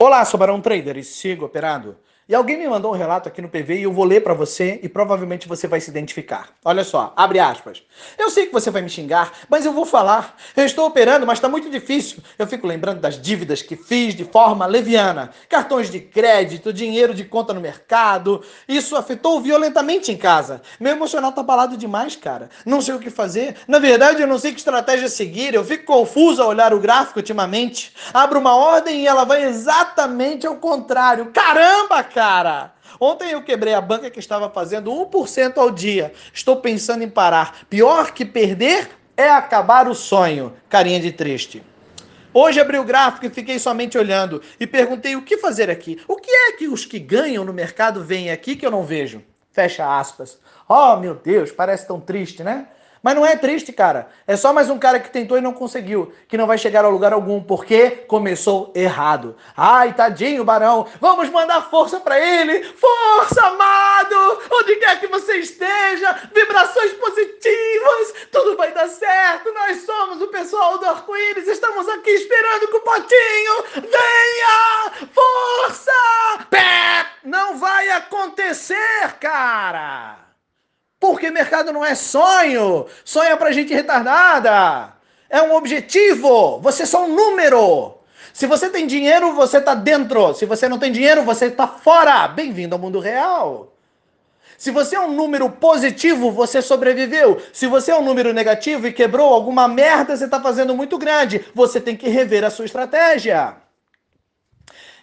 Olá, 0.00 0.24
sou 0.24 0.38
Barão 0.38 0.60
Trader 0.60 0.96
e 0.96 1.02
sigo 1.02 1.44
operando. 1.44 1.96
E 2.28 2.34
alguém 2.34 2.58
me 2.58 2.68
mandou 2.68 2.92
um 2.92 2.94
relato 2.94 3.26
aqui 3.26 3.40
no 3.40 3.48
PV 3.48 3.78
e 3.78 3.82
eu 3.84 3.92
vou 3.92 4.04
ler 4.04 4.22
para 4.22 4.34
você 4.34 4.78
e 4.82 4.88
provavelmente 4.88 5.48
você 5.48 5.66
vai 5.66 5.80
se 5.80 5.88
identificar. 5.88 6.50
Olha 6.62 6.84
só, 6.84 7.10
abre 7.16 7.40
aspas. 7.40 7.82
Eu 8.18 8.28
sei 8.28 8.44
que 8.44 8.52
você 8.52 8.70
vai 8.70 8.82
me 8.82 8.90
xingar, 8.90 9.32
mas 9.48 9.64
eu 9.64 9.72
vou 9.72 9.86
falar. 9.86 10.36
Eu 10.54 10.66
estou 10.66 10.86
operando, 10.86 11.26
mas 11.26 11.38
está 11.38 11.48
muito 11.48 11.70
difícil. 11.70 12.18
Eu 12.38 12.46
fico 12.46 12.66
lembrando 12.66 13.00
das 13.00 13.18
dívidas 13.18 13.62
que 13.62 13.76
fiz 13.76 14.14
de 14.14 14.26
forma 14.26 14.66
leviana. 14.66 15.30
Cartões 15.48 15.90
de 15.90 16.00
crédito, 16.00 16.70
dinheiro 16.70 17.14
de 17.14 17.24
conta 17.24 17.54
no 17.54 17.62
mercado. 17.62 18.44
Isso 18.68 18.94
afetou 18.94 19.40
violentamente 19.40 20.12
em 20.12 20.16
casa. 20.18 20.60
Meu 20.78 20.92
emocional 20.92 21.32
tá 21.32 21.40
abalado 21.40 21.78
demais, 21.78 22.14
cara. 22.14 22.50
Não 22.66 22.82
sei 22.82 22.92
o 22.92 22.98
que 22.98 23.08
fazer. 23.08 23.56
Na 23.66 23.78
verdade, 23.78 24.20
eu 24.20 24.28
não 24.28 24.38
sei 24.38 24.52
que 24.52 24.58
estratégia 24.58 25.08
seguir. 25.08 25.54
Eu 25.54 25.64
fico 25.64 25.86
confuso 25.86 26.42
ao 26.42 26.50
olhar 26.50 26.74
o 26.74 26.78
gráfico 26.78 27.20
ultimamente. 27.20 27.90
Abro 28.12 28.38
uma 28.38 28.54
ordem 28.54 29.00
e 29.00 29.06
ela 29.06 29.24
vai 29.24 29.44
exatamente 29.44 30.46
ao 30.46 30.56
contrário. 30.56 31.30
Caramba, 31.32 32.02
cara! 32.04 32.17
Cara. 32.18 32.72
Ontem 32.98 33.30
eu 33.30 33.44
quebrei 33.44 33.74
a 33.74 33.80
banca 33.80 34.10
que 34.10 34.18
estava 34.18 34.50
fazendo 34.50 34.90
1% 34.90 35.56
ao 35.56 35.70
dia. 35.70 36.12
Estou 36.34 36.56
pensando 36.56 37.04
em 37.04 37.08
parar. 37.08 37.60
Pior 37.70 38.10
que 38.10 38.24
perder 38.24 38.90
é 39.16 39.30
acabar 39.30 39.86
o 39.86 39.94
sonho. 39.94 40.52
Carinha 40.68 40.98
de 40.98 41.12
triste. 41.12 41.62
Hoje 42.34 42.58
abri 42.58 42.76
o 42.76 42.82
gráfico 42.82 43.26
e 43.26 43.30
fiquei 43.30 43.56
somente 43.60 43.96
olhando 43.96 44.42
e 44.58 44.66
perguntei 44.66 45.14
o 45.14 45.22
que 45.22 45.38
fazer 45.38 45.70
aqui. 45.70 46.00
O 46.08 46.16
que 46.16 46.28
é 46.28 46.52
que 46.54 46.66
os 46.66 46.84
que 46.84 46.98
ganham 46.98 47.44
no 47.44 47.52
mercado 47.52 48.02
veem 48.02 48.32
aqui 48.32 48.56
que 48.56 48.66
eu 48.66 48.70
não 48.70 48.82
vejo? 48.82 49.22
Fecha 49.52 49.86
aspas. 49.96 50.40
Oh, 50.68 50.96
meu 50.96 51.14
Deus, 51.14 51.52
parece 51.52 51.86
tão 51.86 52.00
triste, 52.00 52.42
né? 52.42 52.66
Mas 53.02 53.14
não 53.14 53.24
é 53.24 53.36
triste, 53.36 53.72
cara. 53.72 54.08
É 54.26 54.36
só 54.36 54.52
mais 54.52 54.68
um 54.70 54.78
cara 54.78 54.98
que 54.98 55.10
tentou 55.10 55.38
e 55.38 55.40
não 55.40 55.52
conseguiu, 55.52 56.12
que 56.26 56.36
não 56.36 56.46
vai 56.46 56.58
chegar 56.58 56.84
a 56.84 56.88
lugar 56.88 57.12
algum, 57.12 57.42
porque 57.42 57.90
começou 58.06 58.72
errado. 58.74 59.36
Ai, 59.56 59.94
tadinho, 59.94 60.44
barão. 60.44 60.86
Vamos 61.00 61.30
mandar 61.30 61.62
força 61.70 62.00
para 62.00 62.18
ele. 62.18 62.64
Força, 62.64 63.46
amado! 63.46 64.42
Onde 64.52 64.76
quer 64.76 65.00
que 65.00 65.06
você 65.06 65.36
esteja, 65.36 66.28
vibrações 66.34 66.92
positivas. 66.94 68.14
Tudo 68.32 68.56
vai 68.56 68.72
dar 68.72 68.88
certo. 68.88 69.52
Nós 69.52 69.82
somos 69.84 70.20
o 70.20 70.28
pessoal 70.28 70.78
do 70.78 70.86
arco-íris. 70.86 71.46
Estamos 71.48 71.88
aqui 71.88 72.10
esperando 72.10 72.68
com 72.68 72.78
o 72.78 72.80
potinho. 72.80 73.64
Venha! 73.74 75.08
Força! 75.12 76.46
Pé! 76.50 77.06
Não 77.24 77.58
vai 77.58 77.90
acontecer, 77.90 79.18
cara! 79.20 80.27
Porque 81.00 81.30
mercado 81.30 81.72
não 81.72 81.84
é 81.84 81.94
sonho. 81.94 82.86
Sonho 83.04 83.30
é 83.30 83.36
pra 83.36 83.52
gente 83.52 83.72
retardada. 83.72 84.94
É 85.30 85.40
um 85.42 85.54
objetivo. 85.54 86.58
Você 86.60 86.82
é 86.82 86.86
só 86.86 87.04
um 87.04 87.14
número. 87.14 87.98
Se 88.32 88.46
você 88.46 88.68
tem 88.68 88.86
dinheiro, 88.86 89.32
você 89.34 89.60
tá 89.60 89.74
dentro. 89.74 90.34
Se 90.34 90.46
você 90.46 90.68
não 90.68 90.78
tem 90.78 90.92
dinheiro, 90.92 91.22
você 91.22 91.50
tá 91.50 91.66
fora. 91.66 92.28
Bem-vindo 92.28 92.74
ao 92.74 92.80
mundo 92.80 92.98
real. 92.98 93.72
Se 94.56 94.72
você 94.72 94.96
é 94.96 95.00
um 95.00 95.12
número 95.12 95.48
positivo, 95.50 96.32
você 96.32 96.60
sobreviveu. 96.60 97.40
Se 97.52 97.68
você 97.68 97.92
é 97.92 97.96
um 97.96 98.04
número 98.04 98.32
negativo 98.32 98.88
e 98.88 98.92
quebrou 98.92 99.32
alguma 99.32 99.68
merda, 99.68 100.16
você 100.16 100.24
está 100.24 100.40
fazendo 100.40 100.74
muito 100.74 100.98
grande. 100.98 101.44
Você 101.54 101.80
tem 101.80 101.96
que 101.96 102.08
rever 102.08 102.44
a 102.44 102.50
sua 102.50 102.64
estratégia. 102.64 103.56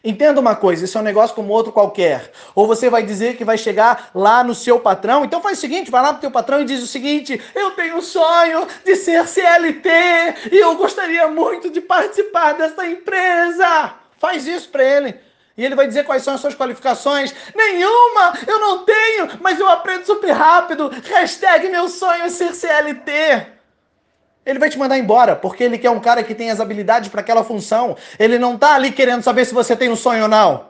Entenda 0.06 0.40
uma 0.40 0.56
coisa, 0.56 0.86
isso 0.86 0.96
é 1.00 1.02
um 1.02 1.04
negócio 1.04 1.36
como 1.36 1.52
outro 1.52 1.72
qualquer. 1.72 2.32
Ou 2.54 2.68
você 2.68 2.92
vai 2.92 3.02
dizer 3.02 3.38
que 3.38 3.44
vai 3.44 3.58
chegar 3.58 4.12
lá 4.14 4.44
no 4.44 4.54
seu 4.54 4.80
patrão, 4.80 5.26
então 5.26 5.42
faz 5.42 5.58
o 5.58 5.62
seguinte, 5.62 5.90
vai 5.90 6.04
lá 6.04 6.14
pro 6.14 6.22
teu 6.22 6.30
patrão 6.30 6.62
e 6.62 6.66
diz 6.66 6.84
o 6.84 6.88
seguinte: 6.88 7.42
"Eu 7.56 7.72
tenho 7.72 7.98
um 7.98 8.02
sonho 8.04 8.68
de 8.86 8.96
ser 8.96 9.28
CLT 9.28 9.90
e 10.52 10.58
eu 10.58 10.76
gostaria 10.76 11.28
muito 11.28 11.72
de 11.72 11.82
participar 11.82 12.54
dessa 12.54 12.86
empresa". 12.86 13.96
Faz 14.20 14.46
isso 14.46 14.70
para 14.70 14.84
ele. 14.84 15.20
E 15.58 15.66
ele 15.66 15.74
vai 15.74 15.88
dizer 15.88 16.04
quais 16.04 16.22
são 16.22 16.36
as 16.36 16.42
suas 16.42 16.54
qualificações. 16.54 17.34
Nenhuma! 17.56 18.38
Eu 18.46 18.60
não 18.60 18.86
tenho, 18.86 19.30
mas 19.42 19.60
eu 19.60 19.68
aprendo 19.70 20.06
super 20.06 20.32
rápido. 20.32 20.92
Hashtag 21.06 21.70
meu 21.70 21.88
sonho 21.88 22.26
é 22.26 22.30
ser 22.30 22.54
CLT. 22.54 23.55
Ele 24.46 24.60
vai 24.60 24.70
te 24.70 24.78
mandar 24.78 24.98
embora, 24.98 25.36
porque 25.36 25.64
ele 25.64 25.78
quer 25.78 25.90
um 25.90 26.00
cara 26.00 26.24
que 26.24 26.36
tem 26.36 26.52
as 26.52 26.60
habilidades 26.60 27.10
para 27.10 27.22
aquela 27.22 27.44
função. 27.44 27.98
Ele 28.20 28.38
não 28.38 28.58
tá 28.58 28.76
ali 28.76 28.92
querendo 28.92 29.24
saber 29.24 29.46
se 29.46 29.54
você 29.54 29.76
tem 29.76 29.90
um 29.90 29.96
sonho 29.96 30.24
ou 30.24 30.30
não. 30.30 30.68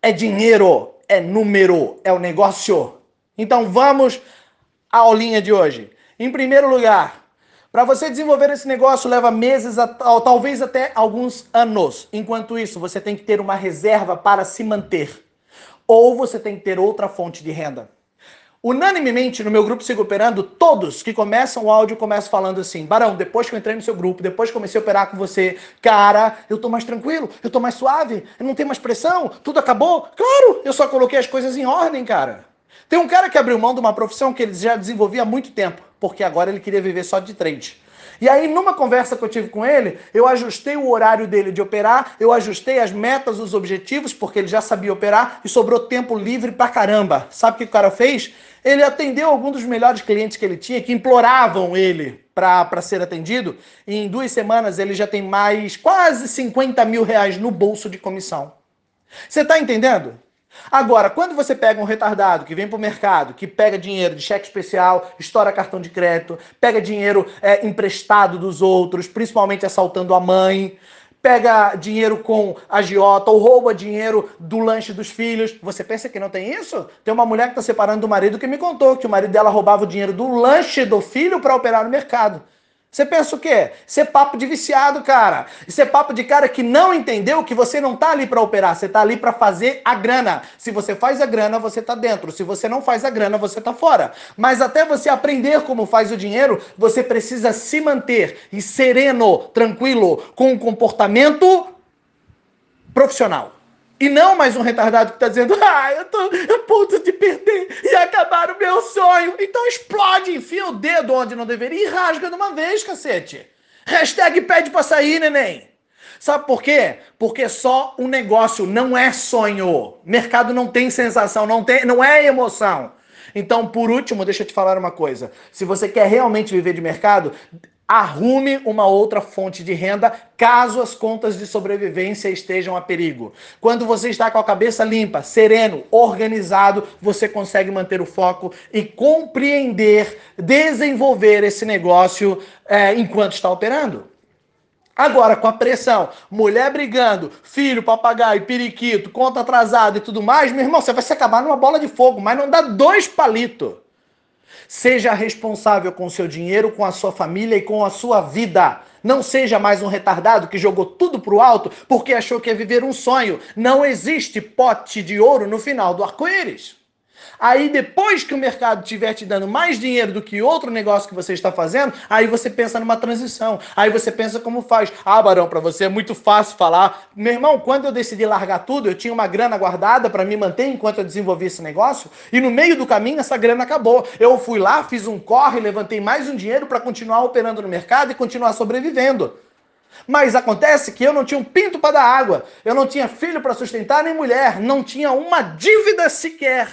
É 0.00 0.10
dinheiro, 0.10 0.94
é 1.06 1.20
número, 1.20 2.00
é 2.02 2.12
o 2.12 2.18
negócio. 2.18 2.94
Então 3.36 3.68
vamos 3.68 4.20
à 4.90 4.98
aulinha 4.98 5.42
de 5.42 5.52
hoje. 5.52 5.90
Em 6.18 6.32
primeiro 6.32 6.70
lugar, 6.70 7.26
para 7.70 7.84
você 7.84 8.08
desenvolver 8.08 8.50
esse 8.50 8.66
negócio 8.66 9.08
leva 9.08 9.30
meses, 9.30 9.76
ou 9.78 10.20
talvez 10.20 10.62
até 10.62 10.90
alguns 10.94 11.46
anos. 11.52 12.08
Enquanto 12.12 12.58
isso, 12.58 12.80
você 12.80 13.00
tem 13.00 13.14
que 13.14 13.22
ter 13.22 13.40
uma 13.40 13.54
reserva 13.54 14.16
para 14.16 14.44
se 14.44 14.64
manter. 14.64 15.24
Ou 15.86 16.16
você 16.16 16.38
tem 16.38 16.56
que 16.56 16.64
ter 16.64 16.78
outra 16.78 17.08
fonte 17.08 17.44
de 17.44 17.50
renda. 17.50 17.90
Unanimemente, 18.62 19.42
no 19.42 19.50
meu 19.50 19.64
grupo 19.64 19.82
Sigo 19.82 20.02
Operando, 20.02 20.42
todos 20.42 21.02
que 21.02 21.14
começam 21.14 21.64
o 21.64 21.70
áudio 21.70 21.96
começam 21.96 22.30
falando 22.30 22.60
assim: 22.60 22.84
Barão, 22.84 23.16
depois 23.16 23.48
que 23.48 23.54
eu 23.54 23.58
entrei 23.58 23.74
no 23.74 23.80
seu 23.80 23.94
grupo, 23.94 24.22
depois 24.22 24.50
que 24.50 24.52
comecei 24.52 24.78
a 24.78 24.82
operar 24.82 25.10
com 25.10 25.16
você, 25.16 25.56
cara, 25.80 26.36
eu 26.46 26.58
tô 26.58 26.68
mais 26.68 26.84
tranquilo, 26.84 27.30
eu 27.42 27.48
tô 27.48 27.58
mais 27.58 27.74
suave, 27.74 28.22
eu 28.38 28.44
não 28.44 28.54
tenho 28.54 28.68
mais 28.68 28.78
pressão, 28.78 29.30
tudo 29.42 29.58
acabou. 29.58 30.06
Claro, 30.14 30.60
eu 30.62 30.74
só 30.74 30.86
coloquei 30.88 31.18
as 31.18 31.26
coisas 31.26 31.56
em 31.56 31.64
ordem, 31.64 32.04
cara. 32.04 32.44
Tem 32.86 32.98
um 32.98 33.08
cara 33.08 33.30
que 33.30 33.38
abriu 33.38 33.58
mão 33.58 33.72
de 33.72 33.80
uma 33.80 33.94
profissão 33.94 34.34
que 34.34 34.42
ele 34.42 34.52
já 34.52 34.76
desenvolvia 34.76 35.22
há 35.22 35.24
muito 35.24 35.52
tempo, 35.52 35.80
porque 35.98 36.22
agora 36.22 36.50
ele 36.50 36.60
queria 36.60 36.82
viver 36.82 37.04
só 37.04 37.18
de 37.18 37.32
trade. 37.32 37.80
E 38.20 38.28
aí, 38.28 38.46
numa 38.46 38.74
conversa 38.74 39.16
que 39.16 39.24
eu 39.24 39.28
tive 39.28 39.48
com 39.48 39.64
ele, 39.64 39.98
eu 40.12 40.28
ajustei 40.28 40.76
o 40.76 40.90
horário 40.90 41.26
dele 41.26 41.50
de 41.50 41.62
operar, 41.62 42.16
eu 42.20 42.32
ajustei 42.32 42.78
as 42.78 42.92
metas, 42.92 43.38
os 43.38 43.54
objetivos, 43.54 44.12
porque 44.12 44.38
ele 44.38 44.48
já 44.48 44.60
sabia 44.60 44.92
operar 44.92 45.40
e 45.44 45.48
sobrou 45.48 45.80
tempo 45.80 46.18
livre 46.18 46.52
pra 46.52 46.68
caramba. 46.68 47.26
Sabe 47.30 47.54
o 47.54 47.58
que 47.58 47.64
o 47.64 47.68
cara 47.68 47.90
fez? 47.90 48.32
Ele 48.62 48.82
atendeu 48.82 49.28
algum 49.28 49.50
dos 49.50 49.64
melhores 49.64 50.02
clientes 50.02 50.36
que 50.36 50.44
ele 50.44 50.58
tinha, 50.58 50.82
que 50.82 50.92
imploravam 50.92 51.74
ele 51.74 52.22
para 52.34 52.82
ser 52.82 53.00
atendido. 53.00 53.56
E 53.86 53.96
em 53.96 54.08
duas 54.08 54.30
semanas 54.32 54.78
ele 54.78 54.92
já 54.92 55.06
tem 55.06 55.22
mais 55.22 55.76
quase 55.76 56.28
50 56.28 56.84
mil 56.84 57.02
reais 57.02 57.38
no 57.38 57.50
bolso 57.50 57.88
de 57.88 57.96
comissão. 57.96 58.52
Você 59.28 59.40
está 59.40 59.58
entendendo? 59.58 60.14
Agora, 60.70 61.10
quando 61.10 61.34
você 61.34 61.54
pega 61.54 61.80
um 61.80 61.84
retardado 61.84 62.44
que 62.44 62.54
vem 62.54 62.68
para 62.68 62.76
o 62.76 62.80
mercado, 62.80 63.34
que 63.34 63.46
pega 63.46 63.78
dinheiro 63.78 64.14
de 64.14 64.22
cheque 64.22 64.46
especial, 64.46 65.12
estoura 65.18 65.52
cartão 65.52 65.80
de 65.80 65.90
crédito, 65.90 66.38
pega 66.60 66.80
dinheiro 66.80 67.26
é, 67.40 67.66
emprestado 67.66 68.38
dos 68.38 68.62
outros, 68.62 69.08
principalmente 69.08 69.66
assaltando 69.66 70.14
a 70.14 70.20
mãe, 70.20 70.78
pega 71.22 71.74
dinheiro 71.74 72.18
com 72.18 72.56
agiota 72.68 73.30
ou 73.30 73.38
rouba 73.38 73.74
dinheiro 73.74 74.30
do 74.38 74.58
lanche 74.58 74.92
dos 74.92 75.10
filhos. 75.10 75.54
Você 75.62 75.84
pensa 75.84 76.08
que 76.08 76.20
não 76.20 76.30
tem 76.30 76.52
isso? 76.52 76.86
Tem 77.04 77.12
uma 77.12 77.26
mulher 77.26 77.44
que 77.44 77.50
está 77.50 77.62
separando 77.62 78.00
do 78.00 78.08
marido 78.08 78.38
que 78.38 78.46
me 78.46 78.58
contou 78.58 78.96
que 78.96 79.06
o 79.06 79.10
marido 79.10 79.30
dela 79.30 79.50
roubava 79.50 79.84
o 79.84 79.86
dinheiro 79.86 80.12
do 80.12 80.28
lanche 80.28 80.84
do 80.84 81.00
filho 81.00 81.40
para 81.40 81.54
operar 81.54 81.84
no 81.84 81.90
mercado. 81.90 82.42
Você 82.90 83.06
pensa 83.06 83.36
o 83.36 83.38
quê? 83.38 83.70
Isso 83.86 84.00
é 84.00 84.04
papo 84.04 84.36
de 84.36 84.46
viciado, 84.46 85.02
cara. 85.02 85.46
Isso 85.66 85.80
é 85.80 85.86
papo 85.86 86.12
de 86.12 86.24
cara 86.24 86.48
que 86.48 86.60
não 86.60 86.92
entendeu 86.92 87.44
que 87.44 87.54
você 87.54 87.80
não 87.80 87.94
tá 87.94 88.10
ali 88.10 88.26
para 88.26 88.40
operar, 88.40 88.74
você 88.74 88.88
tá 88.88 89.00
ali 89.00 89.16
para 89.16 89.32
fazer 89.32 89.80
a 89.84 89.94
grana. 89.94 90.42
Se 90.58 90.72
você 90.72 90.96
faz 90.96 91.20
a 91.20 91.26
grana, 91.26 91.60
você 91.60 91.80
tá 91.80 91.94
dentro. 91.94 92.32
Se 92.32 92.42
você 92.42 92.68
não 92.68 92.82
faz 92.82 93.04
a 93.04 93.10
grana, 93.10 93.38
você 93.38 93.60
tá 93.60 93.72
fora. 93.72 94.12
Mas 94.36 94.60
até 94.60 94.84
você 94.84 95.08
aprender 95.08 95.60
como 95.62 95.86
faz 95.86 96.10
o 96.10 96.16
dinheiro, 96.16 96.60
você 96.76 97.00
precisa 97.00 97.52
se 97.52 97.80
manter 97.80 98.38
e 98.52 98.60
sereno, 98.60 99.38
tranquilo, 99.38 100.16
com 100.34 100.50
um 100.50 100.58
comportamento 100.58 101.68
profissional. 102.92 103.59
E 104.00 104.08
não 104.08 104.34
mais 104.34 104.56
um 104.56 104.62
retardado 104.62 105.10
que 105.10 105.16
está 105.16 105.28
dizendo, 105.28 105.54
ah, 105.62 105.92
eu 105.92 106.06
tô 106.06 106.18
a 106.54 106.58
ponto 106.60 106.98
de 107.00 107.12
perder 107.12 107.68
e 107.84 107.94
acabar 107.96 108.50
o 108.50 108.58
meu 108.58 108.80
sonho. 108.80 109.34
Então 109.38 109.66
explode, 109.66 110.34
enfia 110.34 110.66
o 110.68 110.72
dedo 110.72 111.12
onde 111.12 111.36
não 111.36 111.44
deveria 111.44 111.86
e 111.86 111.90
rasga 111.90 112.30
de 112.30 112.34
uma 112.34 112.54
vez, 112.54 112.82
cacete. 112.82 113.46
Hashtag 113.86 114.40
pede 114.40 114.70
pra 114.70 114.82
sair, 114.82 115.20
neném. 115.20 115.68
Sabe 116.18 116.46
por 116.46 116.62
quê? 116.62 116.96
Porque 117.18 117.46
só 117.46 117.94
um 117.98 118.08
negócio 118.08 118.66
não 118.66 118.96
é 118.96 119.12
sonho. 119.12 119.98
Mercado 120.02 120.54
não 120.54 120.66
tem 120.66 120.88
sensação, 120.88 121.46
não, 121.46 121.62
tem, 121.62 121.84
não 121.84 122.02
é 122.02 122.24
emoção. 122.24 122.92
Então, 123.34 123.66
por 123.66 123.90
último, 123.90 124.24
deixa 124.24 124.42
eu 124.42 124.46
te 124.46 124.54
falar 124.54 124.78
uma 124.78 124.90
coisa. 124.90 125.30
Se 125.52 125.64
você 125.64 125.88
quer 125.88 126.06
realmente 126.06 126.54
viver 126.54 126.72
de 126.72 126.80
mercado, 126.80 127.32
arrume 127.90 128.58
uma 128.64 128.86
outra 128.86 129.20
fonte 129.20 129.64
de 129.64 129.74
renda 129.74 130.12
caso 130.36 130.80
as 130.80 130.94
contas 130.94 131.36
de 131.36 131.44
sobrevivência 131.44 132.28
estejam 132.28 132.76
a 132.76 132.80
perigo. 132.80 133.32
Quando 133.60 133.84
você 133.84 134.10
está 134.10 134.30
com 134.30 134.38
a 134.38 134.44
cabeça 134.44 134.84
limpa, 134.84 135.22
sereno, 135.22 135.82
organizado, 135.90 136.86
você 137.02 137.28
consegue 137.28 137.68
manter 137.68 138.00
o 138.00 138.06
foco 138.06 138.54
e 138.72 138.84
compreender, 138.84 140.20
desenvolver 140.38 141.42
esse 141.42 141.64
negócio 141.64 142.40
é, 142.64 142.94
enquanto 142.94 143.32
está 143.32 143.50
operando. 143.50 144.04
Agora, 144.94 145.34
com 145.34 145.48
a 145.48 145.52
pressão, 145.52 146.10
mulher 146.30 146.70
brigando, 146.72 147.32
filho, 147.42 147.82
papagaio, 147.82 148.46
periquito, 148.46 149.10
conta 149.10 149.40
atrasada 149.40 149.98
e 149.98 150.00
tudo 150.00 150.22
mais, 150.22 150.52
meu 150.52 150.62
irmão, 150.62 150.80
você 150.80 150.92
vai 150.92 151.02
se 151.02 151.12
acabar 151.12 151.42
numa 151.42 151.56
bola 151.56 151.80
de 151.80 151.88
fogo, 151.88 152.20
mas 152.20 152.38
não 152.38 152.48
dá 152.48 152.60
dois 152.60 153.08
palitos. 153.08 153.74
Seja 154.66 155.12
responsável 155.12 155.92
com 155.92 156.08
seu 156.08 156.26
dinheiro, 156.26 156.72
com 156.72 156.84
a 156.84 156.92
sua 156.92 157.12
família 157.12 157.56
e 157.56 157.62
com 157.62 157.84
a 157.84 157.90
sua 157.90 158.20
vida. 158.20 158.80
Não 159.02 159.22
seja 159.22 159.58
mais 159.58 159.82
um 159.82 159.86
retardado 159.86 160.48
que 160.48 160.58
jogou 160.58 160.84
tudo 160.84 161.20
pro 161.20 161.40
alto 161.40 161.70
porque 161.88 162.12
achou 162.12 162.40
que 162.40 162.50
ia 162.50 162.54
viver 162.54 162.84
um 162.84 162.92
sonho. 162.92 163.40
Não 163.56 163.84
existe 163.84 164.40
pote 164.40 165.02
de 165.02 165.18
ouro 165.18 165.46
no 165.46 165.58
final 165.58 165.94
do 165.94 166.04
arco-íris. 166.04 166.79
Aí 167.38 167.68
depois 167.68 168.22
que 168.22 168.34
o 168.34 168.38
mercado 168.38 168.82
estiver 168.82 169.14
te 169.14 169.24
dando 169.24 169.48
mais 169.48 169.78
dinheiro 169.78 170.12
do 170.12 170.22
que 170.22 170.42
outro 170.42 170.70
negócio 170.70 171.08
que 171.08 171.14
você 171.14 171.32
está 171.32 171.50
fazendo, 171.50 171.92
aí 172.08 172.26
você 172.26 172.50
pensa 172.50 172.78
numa 172.78 172.96
transição. 172.96 173.58
Aí 173.74 173.90
você 173.90 174.10
pensa 174.12 174.40
como 174.40 174.62
faz. 174.62 174.92
Ah, 175.04 175.20
Barão, 175.22 175.48
para 175.48 175.60
você 175.60 175.84
é 175.84 175.88
muito 175.88 176.14
fácil 176.14 176.56
falar. 176.56 177.08
Meu 177.14 177.32
irmão, 177.32 177.58
quando 177.58 177.86
eu 177.86 177.92
decidi 177.92 178.26
largar 178.26 178.60
tudo, 178.60 178.88
eu 178.88 178.94
tinha 178.94 179.12
uma 179.12 179.26
grana 179.26 179.56
guardada 179.56 180.10
para 180.10 180.24
me 180.24 180.36
manter 180.36 180.66
enquanto 180.66 180.98
eu 180.98 181.04
desenvolvia 181.04 181.46
esse 181.46 181.62
negócio, 181.62 182.10
e 182.32 182.40
no 182.40 182.50
meio 182.50 182.76
do 182.76 182.86
caminho 182.86 183.20
essa 183.20 183.36
grana 183.36 183.64
acabou. 183.64 184.06
Eu 184.18 184.38
fui 184.38 184.58
lá, 184.58 184.84
fiz 184.84 185.06
um 185.06 185.18
corre, 185.18 185.60
levantei 185.60 186.00
mais 186.00 186.28
um 186.28 186.36
dinheiro 186.36 186.66
para 186.66 186.80
continuar 186.80 187.22
operando 187.22 187.62
no 187.62 187.68
mercado 187.68 188.12
e 188.12 188.14
continuar 188.14 188.52
sobrevivendo. 188.52 189.38
Mas 190.06 190.34
acontece 190.34 190.92
que 190.92 191.04
eu 191.04 191.12
não 191.12 191.24
tinha 191.24 191.38
um 191.38 191.44
pinto 191.44 191.78
para 191.78 191.94
dar 191.94 192.04
água, 192.04 192.44
eu 192.64 192.74
não 192.74 192.86
tinha 192.86 193.08
filho 193.08 193.40
para 193.40 193.54
sustentar 193.54 194.02
nem 194.02 194.14
mulher, 194.14 194.60
não 194.60 194.82
tinha 194.82 195.12
uma 195.12 195.42
dívida 195.42 196.08
sequer. 196.08 196.68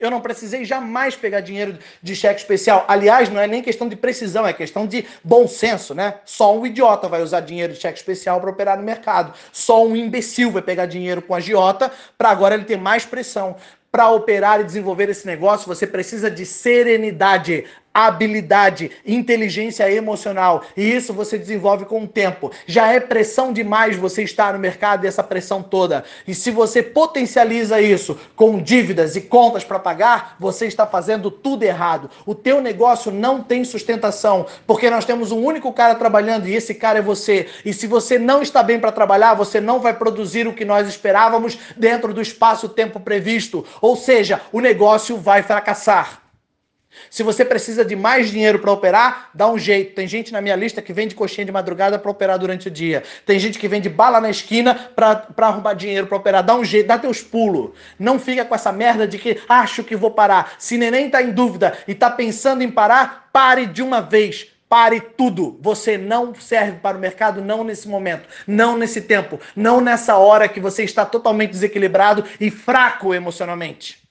Eu 0.00 0.12
não 0.12 0.20
precisei 0.20 0.64
jamais 0.64 1.16
pegar 1.16 1.40
dinheiro 1.40 1.76
de 2.00 2.14
cheque 2.14 2.38
especial. 2.40 2.84
Aliás, 2.86 3.28
não 3.28 3.40
é 3.40 3.48
nem 3.48 3.60
questão 3.60 3.88
de 3.88 3.96
precisão, 3.96 4.46
é 4.46 4.52
questão 4.52 4.86
de 4.86 5.04
bom 5.24 5.48
senso, 5.48 5.92
né? 5.92 6.14
Só 6.24 6.56
um 6.56 6.64
idiota 6.64 7.08
vai 7.08 7.20
usar 7.20 7.40
dinheiro 7.40 7.72
de 7.72 7.80
cheque 7.80 7.98
especial 7.98 8.40
para 8.40 8.48
operar 8.48 8.76
no 8.76 8.84
mercado. 8.84 9.34
Só 9.52 9.84
um 9.84 9.96
imbecil 9.96 10.52
vai 10.52 10.62
pegar 10.62 10.86
dinheiro 10.86 11.20
com 11.20 11.34
a 11.34 11.38
agiota 11.38 11.90
para 12.16 12.30
agora 12.30 12.54
ele 12.54 12.64
ter 12.64 12.78
mais 12.78 13.04
pressão. 13.04 13.56
Para 13.90 14.08
operar 14.10 14.60
e 14.60 14.64
desenvolver 14.64 15.08
esse 15.08 15.26
negócio, 15.26 15.66
você 15.66 15.84
precisa 15.84 16.30
de 16.30 16.46
serenidade 16.46 17.64
habilidade, 18.06 18.90
inteligência 19.06 19.90
emocional. 19.90 20.64
E 20.76 20.82
isso 20.94 21.12
você 21.12 21.38
desenvolve 21.38 21.84
com 21.84 22.04
o 22.04 22.08
tempo. 22.08 22.52
Já 22.66 22.92
é 22.92 23.00
pressão 23.00 23.52
demais 23.52 23.96
você 23.96 24.22
estar 24.22 24.52
no 24.52 24.58
mercado 24.58 25.04
e 25.04 25.08
essa 25.08 25.22
pressão 25.22 25.62
toda. 25.62 26.04
E 26.26 26.34
se 26.34 26.50
você 26.50 26.82
potencializa 26.82 27.80
isso 27.80 28.18
com 28.36 28.60
dívidas 28.60 29.16
e 29.16 29.22
contas 29.22 29.64
para 29.64 29.78
pagar, 29.78 30.36
você 30.38 30.66
está 30.66 30.86
fazendo 30.86 31.30
tudo 31.30 31.62
errado. 31.62 32.10
O 32.24 32.34
teu 32.34 32.60
negócio 32.60 33.10
não 33.10 33.42
tem 33.42 33.64
sustentação, 33.64 34.46
porque 34.66 34.90
nós 34.90 35.04
temos 35.04 35.32
um 35.32 35.42
único 35.42 35.72
cara 35.72 35.94
trabalhando 35.94 36.46
e 36.46 36.54
esse 36.54 36.74
cara 36.74 36.98
é 36.98 37.02
você. 37.02 37.46
E 37.64 37.72
se 37.72 37.86
você 37.86 38.18
não 38.18 38.42
está 38.42 38.62
bem 38.62 38.78
para 38.78 38.92
trabalhar, 38.92 39.34
você 39.34 39.60
não 39.60 39.80
vai 39.80 39.94
produzir 39.94 40.46
o 40.46 40.54
que 40.54 40.64
nós 40.64 40.88
esperávamos 40.88 41.58
dentro 41.76 42.14
do 42.14 42.20
espaço-tempo 42.20 43.00
previsto. 43.00 43.64
Ou 43.80 43.96
seja, 43.96 44.40
o 44.52 44.60
negócio 44.60 45.16
vai 45.16 45.42
fracassar. 45.42 46.27
Se 47.10 47.22
você 47.22 47.44
precisa 47.44 47.84
de 47.84 47.96
mais 47.96 48.30
dinheiro 48.30 48.58
para 48.58 48.72
operar, 48.72 49.30
dá 49.34 49.48
um 49.48 49.58
jeito. 49.58 49.94
Tem 49.94 50.06
gente 50.06 50.32
na 50.32 50.40
minha 50.40 50.56
lista 50.56 50.82
que 50.82 50.92
vende 50.92 51.14
coxinha 51.14 51.44
de 51.44 51.52
madrugada 51.52 51.98
para 51.98 52.10
operar 52.10 52.38
durante 52.38 52.68
o 52.68 52.70
dia. 52.70 53.02
Tem 53.24 53.38
gente 53.38 53.58
que 53.58 53.68
vende 53.68 53.88
bala 53.88 54.20
na 54.20 54.30
esquina 54.30 54.74
para 54.94 55.26
arrumar 55.38 55.74
dinheiro 55.74 56.06
para 56.06 56.16
operar. 56.16 56.42
Dá 56.42 56.54
um 56.54 56.64
jeito, 56.64 56.86
dá 56.86 56.98
teus 56.98 57.22
pulos. 57.22 57.70
Não 57.98 58.18
fica 58.18 58.44
com 58.44 58.54
essa 58.54 58.72
merda 58.72 59.06
de 59.06 59.18
que 59.18 59.40
acho 59.48 59.84
que 59.84 59.96
vou 59.96 60.10
parar. 60.10 60.54
Se 60.58 60.76
neném 60.76 61.06
está 61.06 61.22
em 61.22 61.32
dúvida 61.32 61.76
e 61.86 61.92
está 61.92 62.10
pensando 62.10 62.62
em 62.62 62.70
parar, 62.70 63.28
pare 63.32 63.66
de 63.66 63.82
uma 63.82 64.00
vez. 64.00 64.48
Pare 64.68 65.00
tudo. 65.00 65.58
Você 65.62 65.96
não 65.96 66.34
serve 66.34 66.78
para 66.78 66.96
o 66.96 67.00
mercado, 67.00 67.40
não 67.40 67.64
nesse 67.64 67.88
momento, 67.88 68.28
não 68.46 68.76
nesse 68.76 69.00
tempo, 69.00 69.40
não 69.56 69.80
nessa 69.80 70.16
hora 70.18 70.48
que 70.48 70.60
você 70.60 70.84
está 70.84 71.06
totalmente 71.06 71.52
desequilibrado 71.52 72.24
e 72.38 72.50
fraco 72.50 73.14
emocionalmente. 73.14 74.07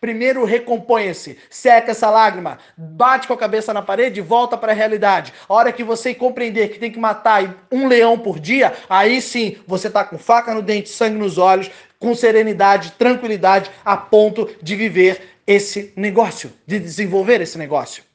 Primeiro 0.00 0.44
recomponha-se, 0.44 1.38
seca 1.48 1.92
essa 1.92 2.10
lágrima, 2.10 2.58
bate 2.76 3.26
com 3.26 3.34
a 3.34 3.38
cabeça 3.38 3.72
na 3.72 3.82
parede 3.82 4.20
e 4.20 4.22
volta 4.22 4.56
para 4.56 4.72
a 4.72 4.74
realidade. 4.74 5.32
A 5.48 5.54
hora 5.54 5.72
que 5.72 5.84
você 5.84 6.14
compreender 6.14 6.68
que 6.68 6.78
tem 6.78 6.90
que 6.90 6.98
matar 6.98 7.66
um 7.70 7.86
leão 7.86 8.18
por 8.18 8.38
dia, 8.38 8.74
aí 8.88 9.20
sim 9.20 9.56
você 9.66 9.88
está 9.88 10.04
com 10.04 10.18
faca 10.18 10.54
no 10.54 10.62
dente, 10.62 10.88
sangue 10.88 11.18
nos 11.18 11.38
olhos, 11.38 11.70
com 11.98 12.14
serenidade, 12.14 12.92
tranquilidade, 12.92 13.70
a 13.84 13.96
ponto 13.96 14.48
de 14.62 14.76
viver 14.76 15.20
esse 15.46 15.92
negócio, 15.96 16.52
de 16.66 16.78
desenvolver 16.78 17.40
esse 17.40 17.58
negócio. 17.58 18.07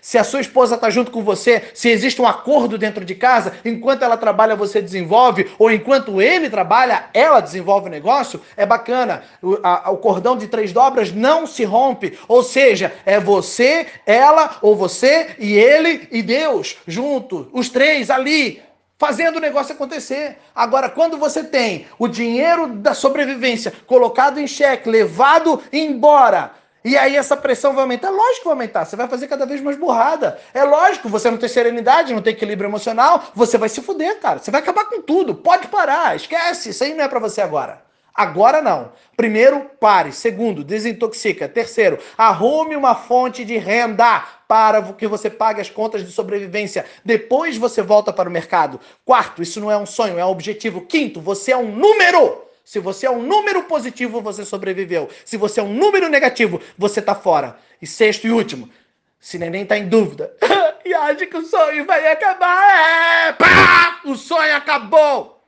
Se 0.00 0.18
a 0.18 0.24
sua 0.24 0.40
esposa 0.40 0.74
está 0.74 0.90
junto 0.90 1.10
com 1.10 1.22
você, 1.22 1.70
se 1.74 1.88
existe 1.88 2.20
um 2.20 2.26
acordo 2.26 2.76
dentro 2.76 3.04
de 3.04 3.14
casa, 3.14 3.54
enquanto 3.64 4.02
ela 4.02 4.16
trabalha, 4.16 4.56
você 4.56 4.80
desenvolve, 4.80 5.50
ou 5.58 5.70
enquanto 5.70 6.20
ele 6.20 6.50
trabalha, 6.50 7.06
ela 7.14 7.40
desenvolve 7.40 7.88
o 7.88 7.90
negócio, 7.90 8.40
é 8.56 8.66
bacana. 8.66 9.22
O, 9.42 9.58
a, 9.62 9.90
o 9.90 9.98
cordão 9.98 10.36
de 10.36 10.48
três 10.48 10.72
dobras 10.72 11.12
não 11.12 11.46
se 11.46 11.64
rompe. 11.64 12.18
Ou 12.28 12.42
seja, 12.42 12.92
é 13.04 13.20
você, 13.20 13.86
ela, 14.06 14.56
ou 14.62 14.74
você 14.74 15.36
e 15.38 15.54
ele 15.54 16.08
e 16.10 16.22
Deus, 16.22 16.76
junto, 16.86 17.48
os 17.52 17.68
três 17.68 18.10
ali, 18.10 18.62
fazendo 19.02 19.38
o 19.38 19.40
negócio 19.40 19.74
acontecer. 19.74 20.38
Agora, 20.54 20.88
quando 20.88 21.18
você 21.18 21.42
tem 21.42 21.86
o 21.98 22.06
dinheiro 22.06 22.68
da 22.68 22.94
sobrevivência 22.94 23.72
colocado 23.84 24.38
em 24.38 24.46
xeque, 24.46 24.88
levado 24.88 25.60
embora, 25.72 26.52
e 26.84 26.96
aí 26.96 27.16
essa 27.16 27.36
pressão 27.36 27.72
vai 27.72 27.82
aumentar? 27.82 28.10
Lógico 28.10 28.38
que 28.38 28.44
vai 28.44 28.54
aumentar. 28.54 28.84
Você 28.84 28.96
vai 28.96 29.08
fazer 29.08 29.28
cada 29.28 29.46
vez 29.46 29.60
mais 29.60 29.76
burrada. 29.76 30.38
É 30.52 30.64
lógico, 30.64 31.08
você 31.08 31.30
não 31.30 31.38
tem 31.38 31.48
serenidade, 31.48 32.12
não 32.12 32.22
tem 32.22 32.32
equilíbrio 32.32 32.68
emocional, 32.68 33.24
você 33.34 33.56
vai 33.56 33.68
se 33.68 33.80
fuder, 33.80 34.18
cara. 34.18 34.38
Você 34.38 34.50
vai 34.50 34.60
acabar 34.60 34.86
com 34.86 35.00
tudo. 35.00 35.34
Pode 35.34 35.68
parar, 35.68 36.16
esquece. 36.16 36.70
Isso 36.70 36.82
aí 36.82 36.94
não 36.94 37.04
é 37.04 37.08
para 37.08 37.20
você 37.20 37.40
agora. 37.40 37.82
Agora 38.14 38.60
não. 38.60 38.92
Primeiro, 39.16 39.70
pare. 39.80 40.12
Segundo, 40.12 40.62
desintoxica. 40.64 41.48
Terceiro, 41.48 41.98
arrume 42.18 42.76
uma 42.76 42.94
fonte 42.94 43.44
de 43.44 43.56
renda 43.56 44.24
para 44.46 44.82
que 44.92 45.06
você 45.06 45.30
pague 45.30 45.60
as 45.60 45.70
contas 45.70 46.04
de 46.04 46.12
sobrevivência. 46.12 46.84
Depois 47.04 47.56
você 47.56 47.80
volta 47.80 48.12
para 48.12 48.28
o 48.28 48.32
mercado. 48.32 48.78
Quarto, 49.04 49.40
isso 49.40 49.60
não 49.60 49.70
é 49.70 49.78
um 49.78 49.86
sonho, 49.86 50.18
é 50.18 50.24
um 50.24 50.30
objetivo. 50.30 50.82
Quinto, 50.82 51.20
você 51.20 51.52
é 51.52 51.56
um 51.56 51.74
número. 51.74 52.51
Se 52.64 52.78
você 52.78 53.06
é 53.06 53.10
um 53.10 53.22
número 53.22 53.64
positivo, 53.64 54.20
você 54.20 54.44
sobreviveu. 54.44 55.08
Se 55.24 55.36
você 55.36 55.60
é 55.60 55.62
um 55.62 55.72
número 55.72 56.08
negativo, 56.08 56.60
você 56.78 57.00
está 57.00 57.14
fora. 57.14 57.56
E 57.80 57.86
sexto 57.86 58.26
e 58.26 58.30
último, 58.30 58.70
se 59.18 59.38
neném 59.38 59.62
está 59.62 59.76
em 59.76 59.88
dúvida 59.88 60.34
e 60.84 60.94
acha 60.94 61.26
que 61.26 61.36
o 61.36 61.44
sonho 61.44 61.84
vai 61.84 62.10
acabar, 62.10 63.28
é, 63.28 63.32
pá, 63.32 64.00
o 64.04 64.16
sonho 64.16 64.54
acabou. 64.56 65.44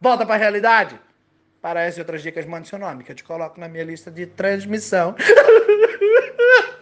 Volta 0.00 0.26
para 0.26 0.34
a 0.34 0.38
realidade. 0.38 1.00
Para 1.62 1.82
essas 1.82 1.98
outras 1.98 2.22
dicas, 2.22 2.44
mande 2.44 2.68
seu 2.68 2.78
nome, 2.78 3.04
que 3.04 3.12
eu 3.12 3.16
te 3.16 3.24
coloco 3.24 3.58
na 3.58 3.68
minha 3.68 3.84
lista 3.84 4.10
de 4.10 4.26
transmissão. 4.26 5.14